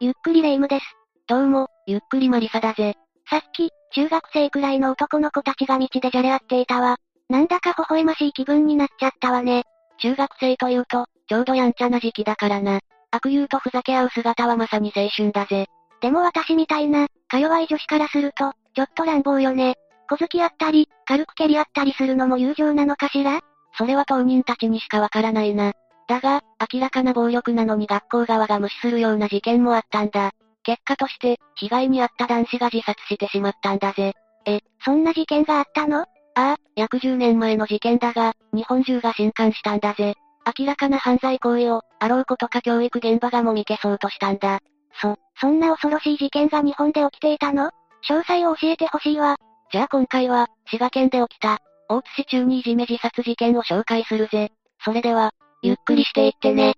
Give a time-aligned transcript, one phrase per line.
[0.00, 0.84] ゆっくりレ夢ムです。
[1.26, 2.94] どうも、ゆっくりマリサだぜ。
[3.28, 6.98] さっき、中学生くらいの男の子たちが道でじゃれ合っていたわ。
[7.28, 9.64] なんだか微笑ましい気分になっちゃったわね。
[10.00, 12.78] 中学生というと、ちょうどやんちゃな時期だからな。
[13.10, 15.66] 悪友とふざけ合う姿はまさに青春だぜ。
[16.00, 19.74] でも私みたいな、か弱い女子からすると、ちょっと乱暴よね。
[20.08, 23.40] 小突き合ったり、軽く蹴り合ったりするのも友情なのかしら？
[23.76, 25.72] それは当人たちにしかわからないな。
[26.08, 30.32] だが、明らかな暴力なのに学校側が無視するような事件もあったんだ。
[30.64, 34.14] 結果として、被害に遭った男子が自殺してしまったんだぜ。
[34.46, 36.00] え、そんな事件があったの？
[36.00, 40.14] ああ、約10年前の事件だが、日本中が震撼したんだぜ。
[40.58, 44.60] 明らかな犯罪行為を、あろうことか教育現場がもみ消そうとしたんだ。
[45.02, 47.70] そ、そんな恐ろしい事件が日本で起きていたの？
[48.08, 49.36] 詳細を教えてほしいわ。
[49.70, 51.58] じゃあ今回は、滋賀県で起きた、
[51.90, 54.52] 大津市中にいじめ自殺事件を紹介するぜ。
[54.84, 56.74] それでは、ゆっくりしていってね。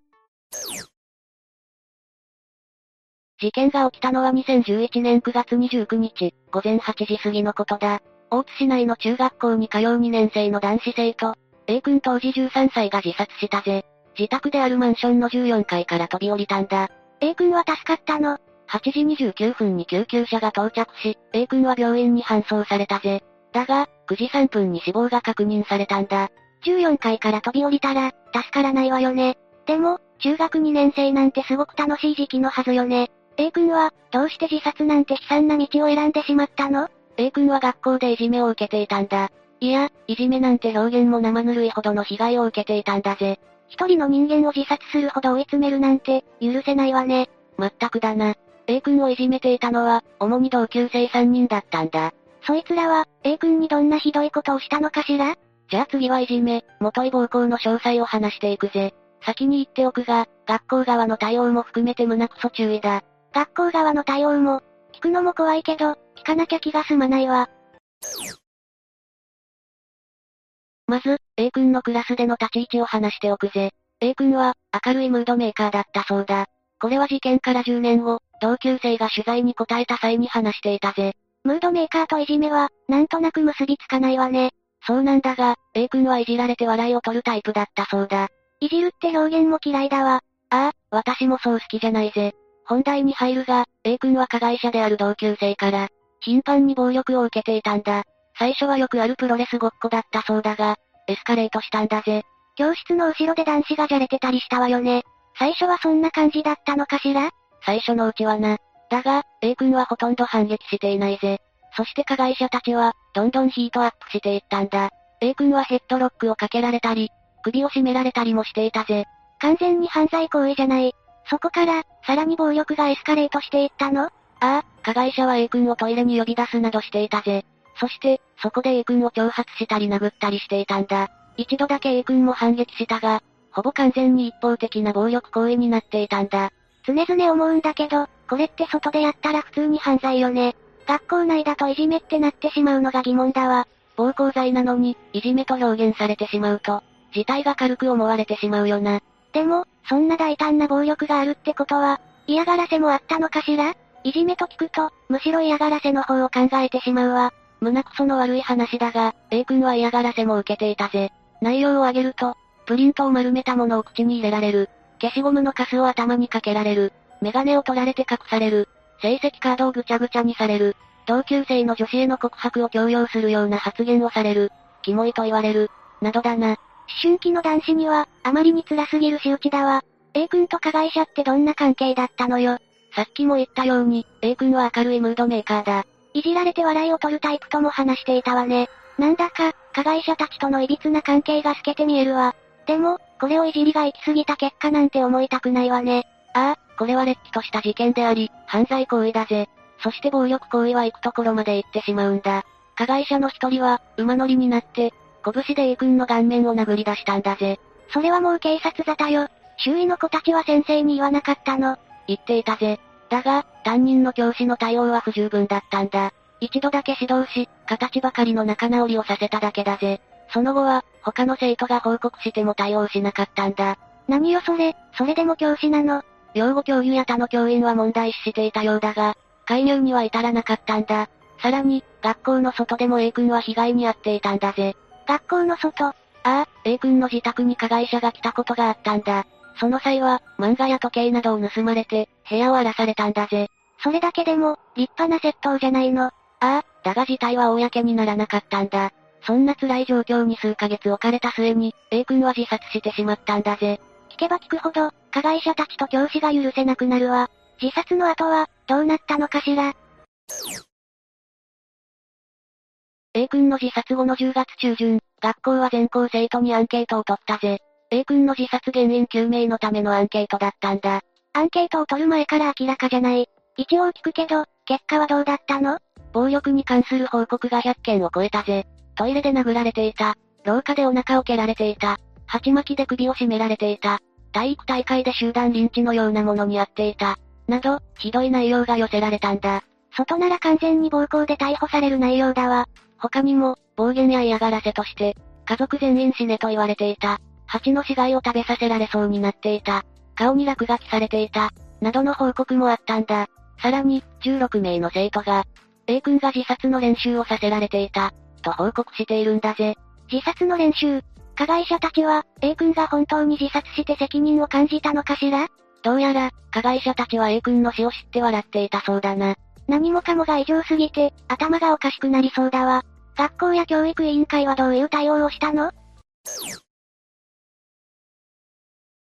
[3.39, 8.01] 事件が起きたのは2011年9月29日、午前8時過ぎのことだ。
[8.31, 11.35] 大津市内の中学校に通う2年生の男子生徒、
[11.67, 13.85] A 君当時13歳が自殺したぜ。
[14.19, 16.89] 自宅であるマンションの14階から飛び降りたんだ。
[17.21, 23.23] A 君は助かったの8時29分に救急車が到着し、A 君は病院に搬送されたぜ。
[23.53, 26.31] だが、9時3分に死亡が確認されたんだ。
[26.63, 29.39] 14階から飛び降りたら、助からないわよね。
[29.67, 33.11] でも、中学2年生なんてすごく楽しい時期のはずよね。
[33.37, 39.31] A 君は、どうして自殺なんて悲惨な道を選んでしまったの ?A 君は学校でいじめを受けていたんだ。
[39.61, 43.39] いや、いじめなんて表現も生ぬるいほどの被害を受けていたんだぜ。
[43.69, 47.29] 一人の人間を自殺するほど追い詰めるなんて、許せないわね。
[47.57, 48.35] まったくだな。
[48.67, 52.13] A 君をいじめていたのは、主に同級生3人だったんだ。
[52.43, 55.37] そいつらは、A 君にどんなひどいことをしたのかしら？
[55.71, 58.93] じゃあ次はいじめ、元い暴行の詳細を話していくぜ。
[59.25, 63.03] 先に言っておくが、学校側の対応も含めて胸くそ注意だ。
[63.33, 64.63] 学校側の対応も、
[64.93, 67.49] 聞くのも怖いけど、聞かなきゃ気が済まないわ。
[70.89, 73.71] まず、A 君のクラスでの立ち位置を話しておくぜ。
[74.01, 74.55] A 君は、
[74.85, 76.47] 明るいムードメーカーだったそうだ。
[76.81, 81.13] これは事件から10年後、同級生が取材に答えた際に話していたぜ。
[81.45, 84.51] ムードメーカーといじめは、なんとなく結びつかないわね。
[84.87, 88.29] そうなんだが、A 君はいじられて笑いを取るタイプだったそうだ。
[88.61, 90.21] いじるって表現も嫌いだわ。
[90.51, 92.35] ああ、私もそう好きじゃないぜ。
[92.67, 95.89] 本題に入るが、A 君は加害者である同級生から、
[96.21, 98.05] 頻繁に暴力を受けていたんだ。
[98.39, 100.77] 最初はよくあるプロレスごっこだったそうだが、
[101.09, 102.23] エスカレートしたんだぜ。
[102.57, 105.03] 教室の後ろで男子がじゃれてたりしたわよね。
[105.39, 107.31] 最初はそんな感じだったのかしら？
[107.65, 108.59] 最初のうちはな。
[108.91, 111.39] だが、A 君はほとんど反撃していないぜ。
[111.81, 114.91] そして加害者たちは、どんどんヒートアップしていったんだ。
[115.23, 117.09] A 君はヘッドロックをかけられたり、
[117.43, 119.07] 首を絞められたりもしていたぜ。
[119.39, 120.95] 完全に犯罪行為じゃない。
[121.31, 124.05] そこから、さらに暴力がエスカレートしていったの？
[124.05, 124.11] あ
[124.41, 127.47] あ、加害者は A 君をトイレに呼び出すなどしていたぜ。
[127.77, 131.09] そして、そこで A 君を挑発したり殴ったりしていたんだ。
[131.39, 136.51] 一度だけ A 君も反撃したが、ほぼ完全に一方的な暴力行為になっていたんだ。
[136.85, 140.55] 常々思うんだけど、これって外でやったら普通に犯罪よね。
[140.87, 143.67] 学校内だといじめってなってしまうのが疑問だわ。
[143.97, 146.83] 暴行罪なのに、いじめと表現されてしまうと、
[147.13, 149.01] 事態が軽く思われてしまうよな。
[149.33, 153.75] でも、そんな大胆な暴力があるってことは、嫌がらせもあったのかしら？
[154.03, 157.33] いじめと聞くと、むしろ嫌がらせの方を考えてしまうわ。
[157.61, 161.13] 胸くその悪い話だが、A 君は嫌がらせも受けていたぜ。
[161.43, 164.71] 内容を挙げると、プリントを丸めたものを口に入れられる。
[165.01, 166.93] 消しゴムのカスを頭にかけられる。
[167.21, 168.69] メガネを取られて隠される。
[169.01, 170.77] 成績カードをぐちゃぐちゃにされる。
[171.07, 174.53] 同級生の女子への告白を強要するような発言をされる。
[174.83, 175.71] キモいと言われる。
[176.01, 176.49] などだな。
[176.49, 176.57] 思
[177.03, 179.83] 春期の男子には、あまりに辛すぎる仕打ちだわ。
[180.15, 182.59] A 君と加害者ってどんな関係だったのよ。
[182.95, 185.85] さっきも言ったように、A 君は明るいムードメーカーだ。
[186.13, 188.69] いじられて笑いを取るタイプとも話していたわね。
[188.99, 192.35] なんだか、加害者たちとの歪な関係が透けて見えるわ。
[192.67, 196.07] でも、これをいじりが行き過ぎた結果なんて思いたくないわね。
[196.35, 199.51] ああ、これは劣気とした事件であり、犯罪行為だぜ。
[199.83, 202.47] そして暴力行為は行くところまで行ってしまうんだ。
[202.75, 207.61] 加害者の一人は、馬乗りになって、拳で A 君の顔面を殴り出したんだぜ。
[207.93, 209.29] それはもう警察沙汰よ。
[209.59, 211.77] 周囲の子たちは先生に言わなかったの。
[212.07, 212.81] 言っていたぜ。
[213.11, 216.15] だが、担任の教師の対応は不十分だったんだ。
[216.41, 220.01] 一度だけ指導し、形ばかりの仲直りをさせただけだぜ。
[220.33, 223.77] その後は、他の生徒が報告しても対応しなかったんだ。
[224.09, 226.03] 何よそれ、それでも教師なの。
[226.35, 229.17] 養護教諭や他の教員は問題視していたようだが、
[229.47, 231.09] 介入には至らなかったんだ。
[231.43, 234.77] さらに、学校の外でも A 君は被害に遭っていたんだぜ。
[235.09, 235.87] 学校の外？
[235.87, 239.27] ああ、A 君の自宅に加害者が来たことがあったんだ。
[239.59, 243.49] その際は、漫画や時計などを盗まれて、部屋を荒らされたんだぜ。
[243.83, 246.05] それだけでも、立派な窃盗じゃないの。
[246.07, 248.93] ああ、だが事態は公にならなかったんだ。
[249.23, 253.81] そんな辛い状況に数ヶ月置かれた末に、A 君は自殺してしまったんだぜ。
[254.21, 257.31] 聞けば聞くほど、加害者たちと教師が許せなくなるわ。
[257.59, 259.73] 自殺の後は、どうなったのかしら
[263.15, 267.61] A 君の自殺後の10月中旬、学校は全校生徒にアンケートを取ったぜ。
[267.91, 271.01] A 君の自殺原因究明のためのアンケートだったんだ。
[271.33, 273.27] アンケートを取る前から明らかじゃない。
[273.57, 275.79] 一応聞くけど、結果はどうだったの？
[276.13, 278.67] 暴力に関する報告が100件を超えたぜ。
[278.97, 280.15] トイレで殴られていた。
[280.45, 281.97] 廊下でお腹を蹴られていた。
[282.27, 283.99] 鉢巻きで首を絞められていた。
[284.33, 287.17] 体育大会で集団リンチのようなものにあっていた。
[287.49, 289.63] など、ひどい内容が寄せられたんだ。
[289.97, 292.69] 外なら完全に暴行で逮捕される内容だわ。
[292.99, 295.17] 他にも、暴言や嫌がらせとして、
[295.47, 297.19] 家族全員死ねと言われていた。
[297.47, 299.85] 蜂の死骸を食べさせられそうになっていた。
[300.15, 301.51] 顔に落書きされていた。
[301.81, 303.27] などの報告もあったんだ。
[303.61, 305.45] さらに、16名の生徒が、
[305.87, 308.13] A 君が自殺の練習をさせられていた。
[308.43, 309.77] と報告しているんだぜ。
[310.11, 311.03] 自殺の練習
[311.41, 315.49] 加害者たちは、A 君が本当に自殺して責任を感じたのかしら？
[315.83, 319.37] どうやら、加害者たちは A 君の死を知って笑っていたそうだな。
[319.67, 322.85] 何もかもが異常すぎて、頭がおかしくなりそうだわ。
[323.17, 325.73] 学校や教育委員会はどういう対応をしたの？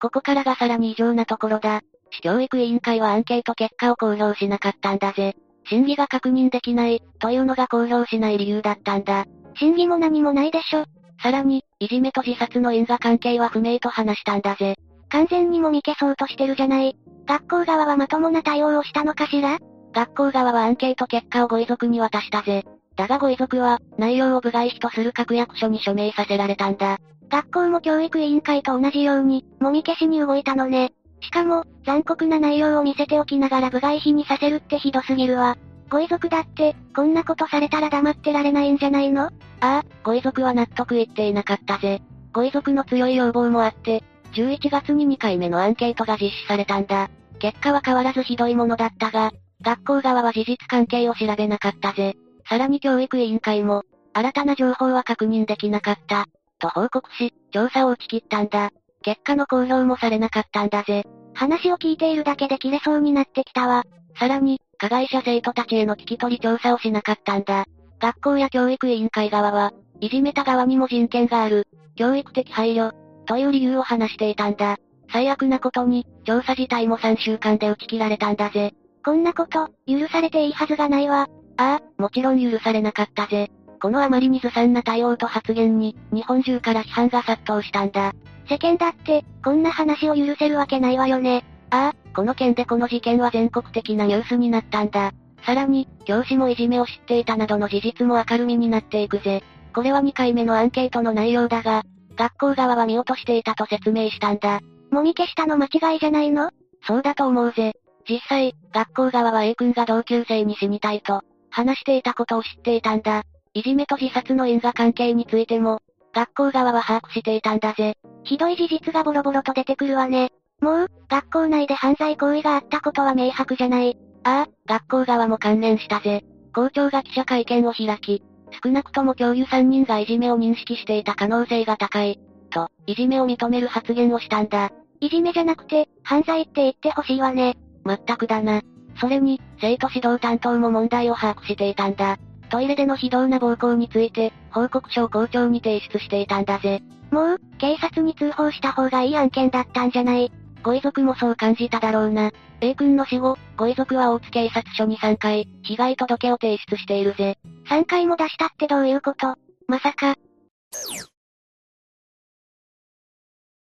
[0.02, 1.80] ここからがさらに異常なところだ。
[2.12, 5.38] 市教育委員会はアンケート結果を公表しなかったんだぜ。
[5.70, 9.26] 真偽が確認できない、というのが公表しない理由だったんだ。
[9.56, 10.84] 真偽も何もないでしょ。
[11.22, 14.76] さらに、いじめと自殺の因果関係は不明と話したんだぜ。
[15.10, 16.96] 完全にもみ消そうとしてるじゃない。
[17.26, 19.58] 学校側はまともな対応をしたのかしら？
[19.94, 22.66] 学校側はアンケート結果をご遺族に渡したぜ。
[22.96, 26.98] だがご遺族は、内容を部外費とする各役所に署名させられたんだ。
[27.30, 30.94] 学校も教育委員会と同じように、もみ消しに動いたのね。
[31.22, 35.58] しかも、残酷な内容を見せておきながら部外費にさせるってひどすぎるわ。
[35.90, 39.26] ご遺族だって、こんなことされたら黙ってられないんじゃないの？
[39.26, 39.32] あ
[39.62, 42.02] あ、ご遺族は納得いっていなかったぜ。
[42.34, 44.04] ご遺族の強い要望もあって、
[44.34, 47.10] 11月に2回目のアンケートが実施されたんだ。
[47.40, 49.32] 結果は変わらずひどいものだったが、
[49.62, 52.16] 学校側は事実関係を調べなかったぜ。
[52.50, 56.26] さらに教育委員会も、新たな情報は確認できなかった。
[56.60, 58.72] と報告し、調査を打ち切ったんだ。
[59.04, 61.04] 結果の公表もされなかったんだぜ。
[61.34, 63.84] 話を聞いているだけで切れそうになってきたわ。
[64.20, 67.66] さらに、加害者生徒たちへの聞き取り調査をしなかったんだ。
[68.00, 72.92] 学校や教育委員会側は、いじめた側にも人権がある、教育的配慮、
[73.26, 74.78] という理由を話していたんだ。
[75.12, 78.74] 最悪なことに、調査自体も3週間で打ち切られたんだぜ。
[79.04, 81.28] こんなこと、許されていいはずがないわ。
[81.58, 83.50] ああ、もちろん許されなかったぜ。
[83.82, 88.14] このあまりにずさんな対応と発言に、日本中から批判が殺到したんだ。
[88.50, 91.44] 世間だって、こんな話を許せるわけないわよね。
[91.70, 95.12] ああ、この件でこの事件は全国的なニュースになったんだ。
[95.46, 99.44] さらに、教師もいじめを知っていたなどの事実も明るみになっていくぜ。
[99.74, 101.84] これは2回目のアンケートの内容だが、
[102.16, 104.62] 学校側は見落としていたと説明したんだ。
[104.92, 106.50] もみ消したの間違いじゃないの？
[106.88, 107.74] そうだと思うぜ。
[108.10, 113.24] 実際、学校側は A 君が同級生に死にたいと、話していたことを知っていたんだ。
[113.54, 115.82] いじめと自殺の因果関係についても、
[116.14, 117.98] 学校側は把握していたんだぜ。
[118.24, 120.32] ひどい事実がボロボロと出てくるわね。
[120.62, 123.98] もう、学校内で犯罪行為があったことは明白じゃない。
[124.24, 126.24] ああ、学校側も関連したぜ。
[126.54, 128.24] 校長が記者会見を開き、
[128.64, 132.20] 少なくとも教諭3人がいじめを認識していた可能性が高い。
[132.50, 134.72] と、いじめを認める発言をしたんだ。
[135.00, 137.56] いじめじゃなくて、犯罪って言ってほしいわね。
[137.84, 138.62] まったくだな。
[139.00, 142.18] それに、生徒指導担当も問題を把握していたんだ。
[142.50, 146.82] トイレでの非道な暴行について、報告書を校長に提出していたんだぜ。
[147.12, 150.32] もう、警察に通報した方がいい案件だったんじゃない
[150.68, 152.30] ご遺族もそう感じただろうな。
[152.60, 157.38] A 君の死後、ご遺族は大津警察署に3回、被害届を提出しているぜ。
[157.70, 159.36] 3回も出したってどういうこと？
[159.70, 160.16] まさか。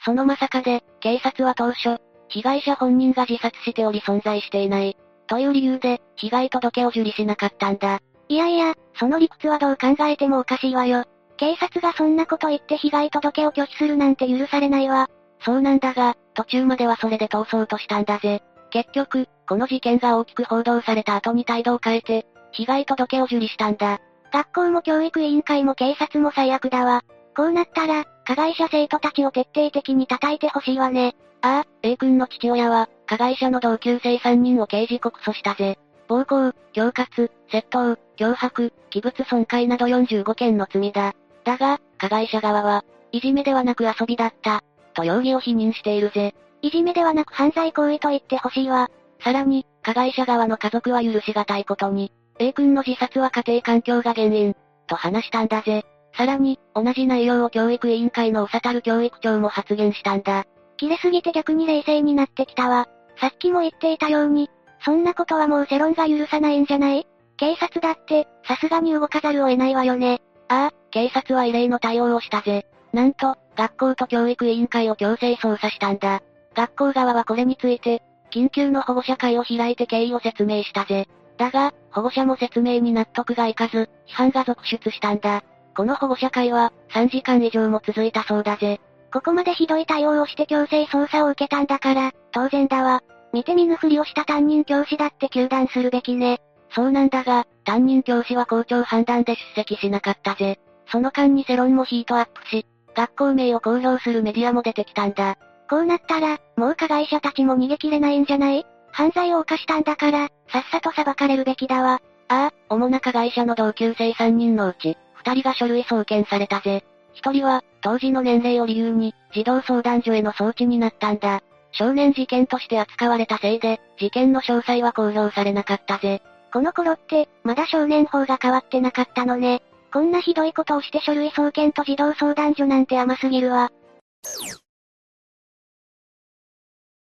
[0.04, 4.98] そのまさかで、警察は当初、被害者本人が自殺しており存在していない。
[5.28, 8.00] という理由で、被害届を受理しなかったんだ。
[8.30, 11.04] いやいや、その理屈はどう考えてもおかしいわよ。
[11.38, 15.08] 警察がそんなこと言って被害届を拒否するなんて許されないわ。
[15.42, 18.42] そうなんだが、途中まではそれで逃走としたんだぜ。
[18.72, 24.00] 結局、この事件が大きく報道された後に態度を変えて、被害届を受理したんだ。
[24.32, 27.04] 学校も教育委員会も警察も最悪だわ。
[27.36, 31.16] こうなったら、加害者生徒たちを徹底的に叩いてほしいわね。
[31.42, 35.78] ああ、A 君の父親は、加害者の同級生3人を刑事告訴したぜ。
[36.08, 41.14] 暴行、恐喝、窃盗、脅迫、器物損壊など45件の罪だ。
[41.44, 44.64] だが、加害者側は、いじめではなく遊びだった、
[44.96, 46.34] と容疑を否認しているぜ。
[46.62, 48.90] いじめではなく犯罪行為と言ってほしいわ。
[49.24, 54.56] さらに、加害者側の家族は許しがたいことに、A 君の自殺は家庭環境が原因、
[54.88, 55.86] と話したんだぜ。
[56.18, 60.46] さらに、同じ内容を教育委員会のうさたる教育長も発言したんだ。
[60.78, 62.88] 切れすぎて逆に冷静になってきたわ。
[63.20, 64.50] さっきも言っていたように、
[64.84, 67.08] そんなことはもう世論が許さないんじゃない？
[67.38, 70.22] 警察だって、さすがに動かざるを得ないわよね。
[70.48, 72.66] ああ、警察は異例の対応をしたぜ。
[72.94, 76.22] なんと、学校と教育委員会を強制捜査したんだ。
[76.56, 81.08] 学校側はこれについて、緊急の保護者会を開いて経緯を説明したぜ。
[81.38, 85.44] だが、保護者も説明に納得がいかず、批判が続出したんだ。
[85.76, 88.80] この保護者会は、3時間以上も続いたそうだぜ。
[89.12, 93.04] ここまでひどい対応をして強制捜査を受けたんだから、当然だわ。
[93.34, 96.40] 見て見ぬふりをした担任教師だって糾弾するべきね。
[96.72, 100.60] そうなんだが、担任教師は校長判断で出席しなかったぜ。
[100.88, 105.38] その間に世論もヒートアップし、学校名を公表するメディアも出てきたんだ。
[105.70, 108.66] こうなったら、もう加害者たちも逃げ切れないんじゃない？
[108.92, 112.02] 犯罪を犯したんだから、さっさと裁かれるべきだわ。
[112.28, 116.84] ああ、主な加害者の同級生3人のうち、2人が書類送検されたぜ。
[117.22, 121.42] 1人は、当時の年齢を理由に、児童相談所への送致になったんだ。
[121.72, 126.22] 少年事件として扱われたせいで、事件の詳細は公表されなかったぜ。
[126.54, 129.62] この頃って、まだ少年法が変わってなかったのね。
[129.96, 133.72] こんなひどいことをして書類送検と児童相談所なんて甘すぎるわ。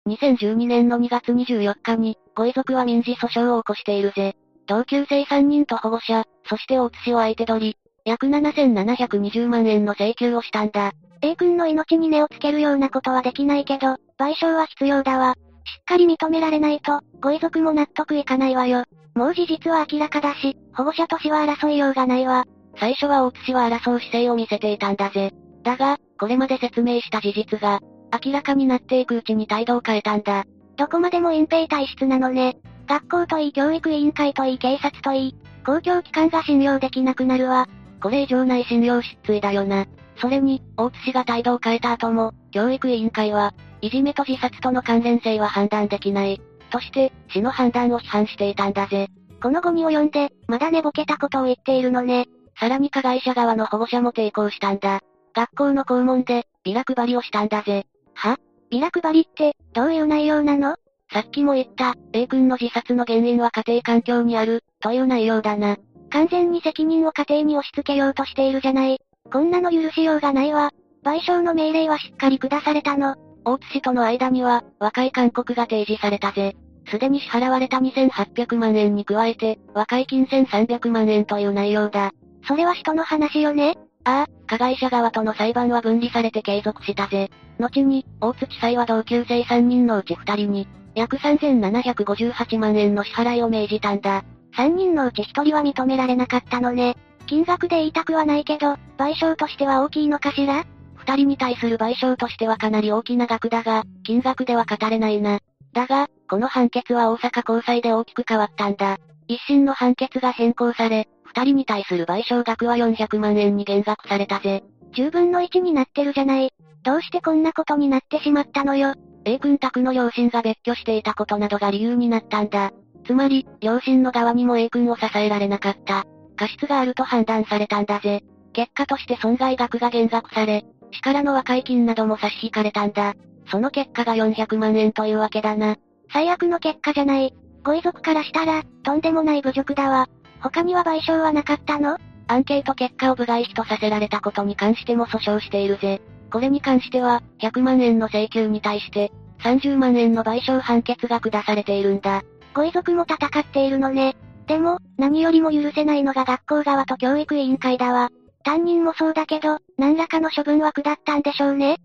[0.09, 4.35] 2012年の2月24日に、ご遺族は民事訴訟を起こしているぜ。
[4.67, 10.91] 同級生3人と保護者、そして大津氏を相手取り、約7720万円の請求をしたんだ。
[11.21, 15.35] A 君の命に根をつけるようなことはできないけど、賠償は必要だわ。
[15.63, 18.83] しっかり認められないと、ご遺族も納得いかないわよ。
[19.15, 22.43] もう事実は明らかだし、保護者と死は争いようがないわ。
[22.77, 25.33] 最初は大津氏は争う姿勢を見せていたんだぜ。
[25.63, 27.79] だが、これまで説明した事実が、
[28.23, 30.45] 明らかになっていくうちに態度を変えたんだ。
[30.77, 32.57] どこまでも隠蔽体質なのね。
[32.87, 35.35] 学校といい教育委員会といい警察といい、
[35.65, 37.67] 公共機関が信用できなくなるわ。
[38.01, 39.85] これ以上ない信用失墜だよな。
[40.17, 46.41] それに、大津氏が態度を変えた後も、教育委員会は、いじめと自殺との関連性は判断できない。
[46.69, 49.07] として、市の判断を批判していたんだぜ。
[49.41, 52.25] この後に及んで、まだ寝ぼけたことを言っているのね。
[52.59, 55.01] さらに加害者側の保護者も抵抗したんだ。
[55.33, 57.85] 学校の校門で、ビラ配りをしたんだぜ。
[58.13, 58.37] は？
[58.69, 60.75] ビラ配りって、どういう内容なの？
[61.11, 65.77] さっきも言った、A 君の自殺の原因は家庭環境にある、という内容だな。
[66.09, 68.99] 完全に責任を家庭に押し付けようとしているじゃない。
[69.31, 70.71] こんなの許しようがないわ。
[71.03, 73.15] 賠償の命令はしっかり下されたの。
[73.43, 76.55] 大津氏との間には、和解勧告が提示されたぜ。
[76.87, 82.11] すでに支払われた2800万円に加えて、和解金1300万円という内容だ。
[82.47, 83.77] それは人の話よね？
[84.03, 87.29] ああ、加害者側との裁判は分離されて継続したぜ。
[87.59, 94.23] 後に、大津地裁は同級生3人のうち2人に、約3758万円の支払いを命じたんだ。
[94.57, 96.97] 3人のうち1人は認められなかったのね。
[97.27, 100.65] 金額で言いたくはないけど、賠償としては大きいのかしら？
[100.95, 105.39] 二人に対する賠償としてはかなり大きな額だが、金額では語れないな。
[105.73, 108.97] だが、この判決は大阪高裁で大きく変わったんだ。
[109.27, 114.63] 一審の判決が変更され、二人に対する賠償額は400万円に減額されたぜ。
[114.93, 116.51] 十分の1になってるじゃない。
[116.83, 118.93] どうしてこんなことになってしまったのよ。
[119.23, 122.71] A 君宅の両親が別居していたことなどが理由になったんだ。
[123.05, 126.05] つまり、両親の側にも A 君を支えられなかった。
[126.35, 128.23] 過失があると判断されたんだぜ。
[128.53, 133.13] 結果として損害額が減額され、市からの和解金なども差し引かれたんだ。
[133.49, 135.77] その結果が400万円というわけだな。
[136.11, 137.33] 最悪の結果じゃない。
[137.63, 140.09] ご遺族からしたら、とんでもない侮辱だわ。
[140.41, 141.97] 他には賠償はなかったの？
[142.27, 146.01] アンケート結果を部外費とさせられたことに関しても訴訟しているぜ。
[146.31, 152.23] これに関しては、100万円の請求に対して、30万円の賠償判決が下されているんだ。
[152.53, 154.15] ご遺族も戦っているのね。
[154.47, 158.09] でも、何よりも許せないのが学校側と教育委員会だわ。
[158.43, 161.77] 担任もそうだけど、何らかの処分は下ったんでしょうね。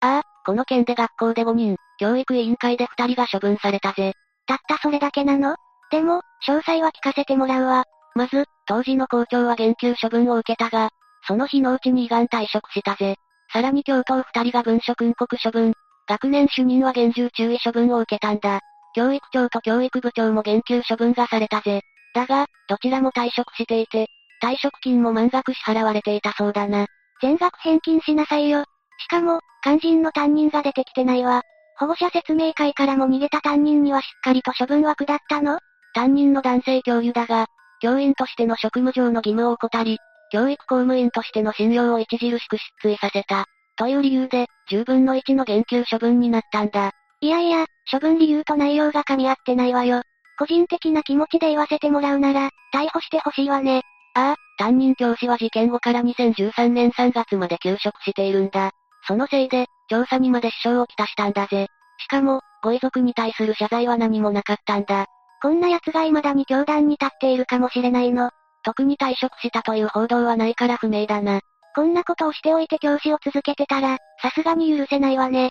[0.00, 4.14] ああ、この件で学校で5人、教育委員会で2人が処分されたぜ。
[4.46, 5.56] たったそれだけなの？
[5.90, 7.84] でも、詳細は聞かせてもらうわ。
[8.14, 10.90] まず、当時の校長は減給処分を受けたが、
[11.26, 13.16] その日のうちに胃がん退職したぜ。
[13.52, 15.72] さらに教頭2人が文書訓告処分、
[16.08, 18.60] 学年主任は厳重注意処分を受けたんだ。
[18.94, 21.80] 教育長と教育部長も減給処分がされたぜ。
[22.14, 24.08] だが、どちらも退職していて、
[24.42, 26.86] 退職金も満額支払われていたそうだな。
[27.20, 28.64] 全額返金しなさいよ。
[28.98, 31.42] しかも、肝心の担任が出てきてないわ。
[31.78, 35.58] 保護者説明会からも逃げた担任にはしっかりと処分は下ったの？
[35.94, 37.46] 担任の男性教諭だが、
[37.80, 39.98] 教員としての職務上の義務を怠り、
[40.30, 43.46] 教育公務員としての信用を著しく失墜させた。
[43.76, 46.92] という理由で、10分の1の減給処分になったんだ。
[47.20, 50.02] いやいや、処分理由と内容が噛み合ってないわよ。
[50.38, 53.82] 個人的な気持ちで言わせてもらうなら、逮捕してほしいわね。
[54.14, 58.70] ああ、担任教師は事件後から2013年3月まで休職しているんだ。
[59.06, 61.68] そのせいで、調査にまで支障をきたしたんだぜ。
[61.98, 65.06] しかも、ご遺族に対する謝罪は何もなかったんだ。
[65.42, 68.30] こんな奴が未だに教団に立っているかもしれないの。
[68.62, 71.40] 特に退職したという報道はないから不明だな。
[71.74, 75.50] こんなことをしておいて教師を続けてたら、さすがに許せないわね。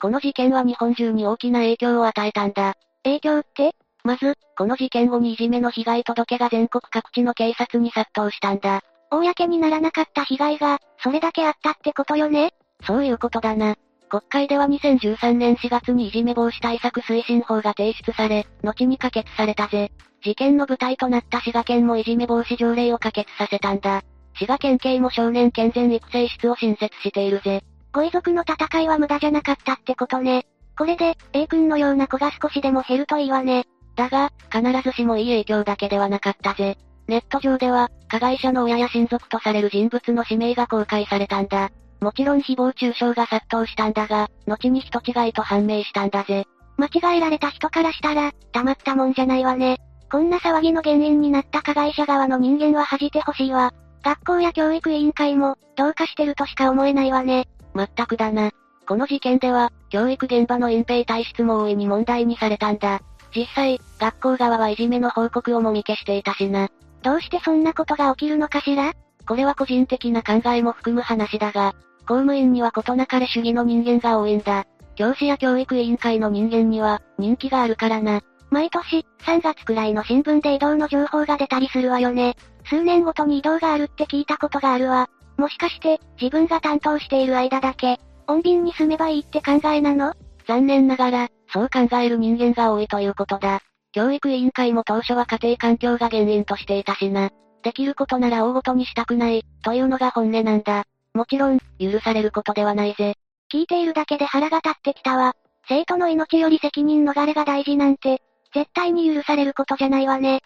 [0.00, 2.74] この事件は日本中に大きな影響を与えたんだ。
[3.04, 3.76] 影響って？
[4.02, 8.80] まず、この事件後にいじめの被害届が全国各地の警察に殺到したんだ。
[9.18, 12.52] 公にならなかった被害が、それだけあったってことよね？
[12.86, 13.76] そういうことだな。
[14.08, 19.92] 国会では2013年4月にいじめ防止対策推進法が提出され、後に可決されたぜ。
[20.22, 24.02] 事件の舞台となった滋賀県もいじめ防止条例を可決させたんだ。
[24.34, 27.62] 滋賀県警も少年健全育成室を新設しているぜ。
[27.92, 30.46] ご遺族の戦いは無駄じゃなかったってことね。
[30.76, 33.64] これで、A 君のような子が少しでも減るといいわね。
[33.96, 36.78] だが、必ずしもいい影響だけではなかったぜ。
[37.10, 41.70] ネット上では、加害者の親や親族とされる人物の氏名が公開されたんだ。
[42.00, 46.46] もちろん誹謗中傷が殺到したんだが、後に人違いと判明したんだぜ。
[46.78, 49.78] 間違えられた人からしたら、たまったもんじゃないわね。
[50.10, 53.74] こんな騒ぎの原因になった加害者側の人間は恥じてほしいわ。
[54.04, 57.48] 学校や教育委員会も、どうかしてるとしか思えないわね。
[57.74, 58.50] まったくだな。
[58.86, 63.00] この事件では、教育現場の隠蔽体質も大いに問題にされたんだ。
[63.34, 66.68] 実際、学校側はいじめの報告をもみ消していたしな。
[67.02, 68.92] どうしてそんなことが起きるのかしら？
[69.26, 74.66] これは個人的な考えも含む話だが、公務員には事なかれ主義の人間が多いんだ。
[74.96, 78.20] 教師や教育委員会の人間には、人気があるからな。
[78.50, 82.34] 毎年、3月くらいの新聞で移動の情報が出たりするわよね。
[82.64, 85.08] 数年ごとに移動があるって聞いたことがあるわ。
[85.36, 90.12] もしかして、自分が担当している間だけ、穏便に住めばいいって考えなの？
[90.46, 93.60] 残念ながら、そう考える人間が多いということだ。
[93.92, 97.30] 教育委員会も当初は家庭環境が原因としていたしな。
[97.62, 100.84] できることなら大ごとにしたくない、というのが本音なんだ。
[101.12, 103.14] もちろん、許されることではないぜ。
[103.52, 105.34] 聞いているだけで腹が立ってきたわ。
[105.68, 108.22] 生徒の命より責任逃れが大事なんて、
[108.54, 110.40] 絶対に許されることじゃないわね。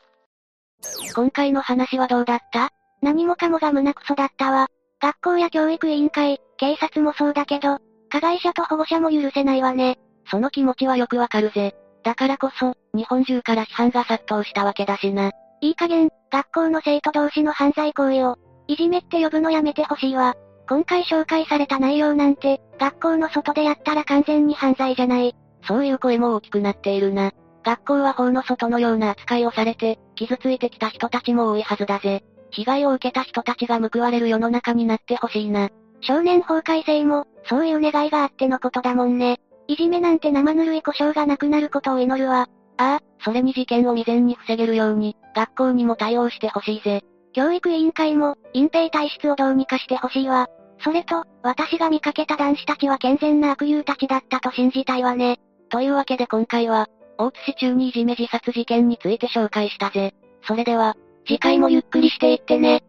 [1.15, 2.71] 今回の話はどうだった？
[3.01, 4.69] 何もかもが胸くそだったわ。
[5.01, 7.79] 学校や教育委員会、警察もそうだけど、
[8.11, 9.99] 加害者と保護者も許せないわね。
[10.31, 11.75] その気持ちはよくわかるぜ。
[12.05, 15.33] だからこそ、日本中から批判が殺到したわけだしな。
[15.61, 18.37] いい加減、学校の生徒同士の犯罪行為を、
[18.69, 20.35] いじめって呼ぶのやめてほしいわ。
[20.69, 25.35] 今回紹介された内容なんて、学校の外でやったら完全に犯罪じゃない。
[25.67, 27.33] そういう声も大きくなっているな。
[27.65, 32.23] 学校は法の外のような扱いをされて、傷ついてきた人たちも多いはずだぜ。
[32.51, 35.71] 被害を受けた人たちが報われる世の中になってほしいな。
[36.03, 39.41] 少年法改正も、そういう願いがあってのことだもんね。
[39.67, 42.49] いじめなんて生ぬるい故障がなくなることを祈るわ。
[42.77, 47.03] ああ、それに事件を未然に防げるように、学校にも対応してほしいぜ。
[47.33, 50.49] 教育委員会も、隠蔽体質をどうにかしてほしいわ。
[50.81, 55.39] それと、私が見かけた男子たちは健全な悪友たちだったと信じたいわね。
[55.71, 60.15] というわけで今回は、大津市中にいじめ自殺事件について紹介したぜ。
[60.43, 60.97] それでは、
[61.27, 62.83] 次回もゆっくりしていってね。